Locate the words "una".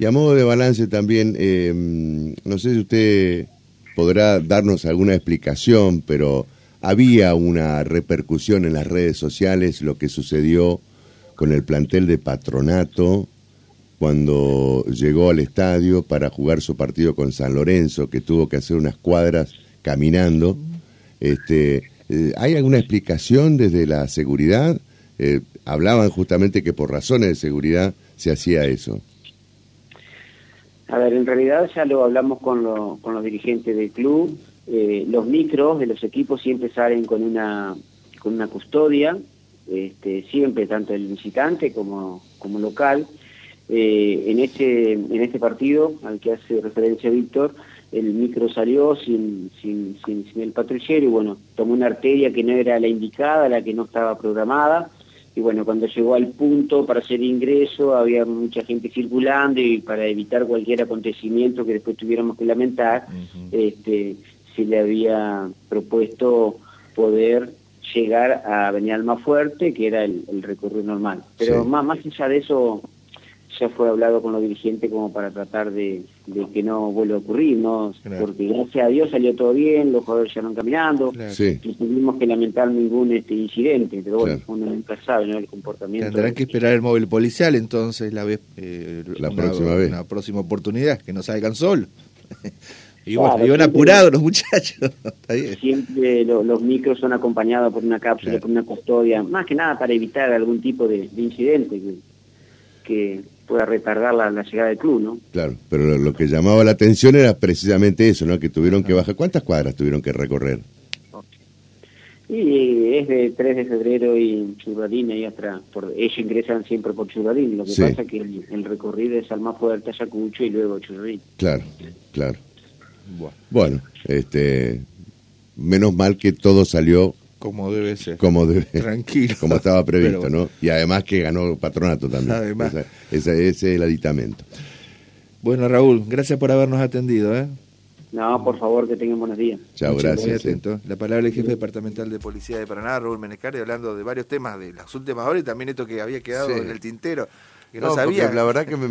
7.34-7.84, 37.22-37.76, 38.34-38.48, 51.72-51.86, 89.88-90.04, 97.82-97.98, 98.50-98.62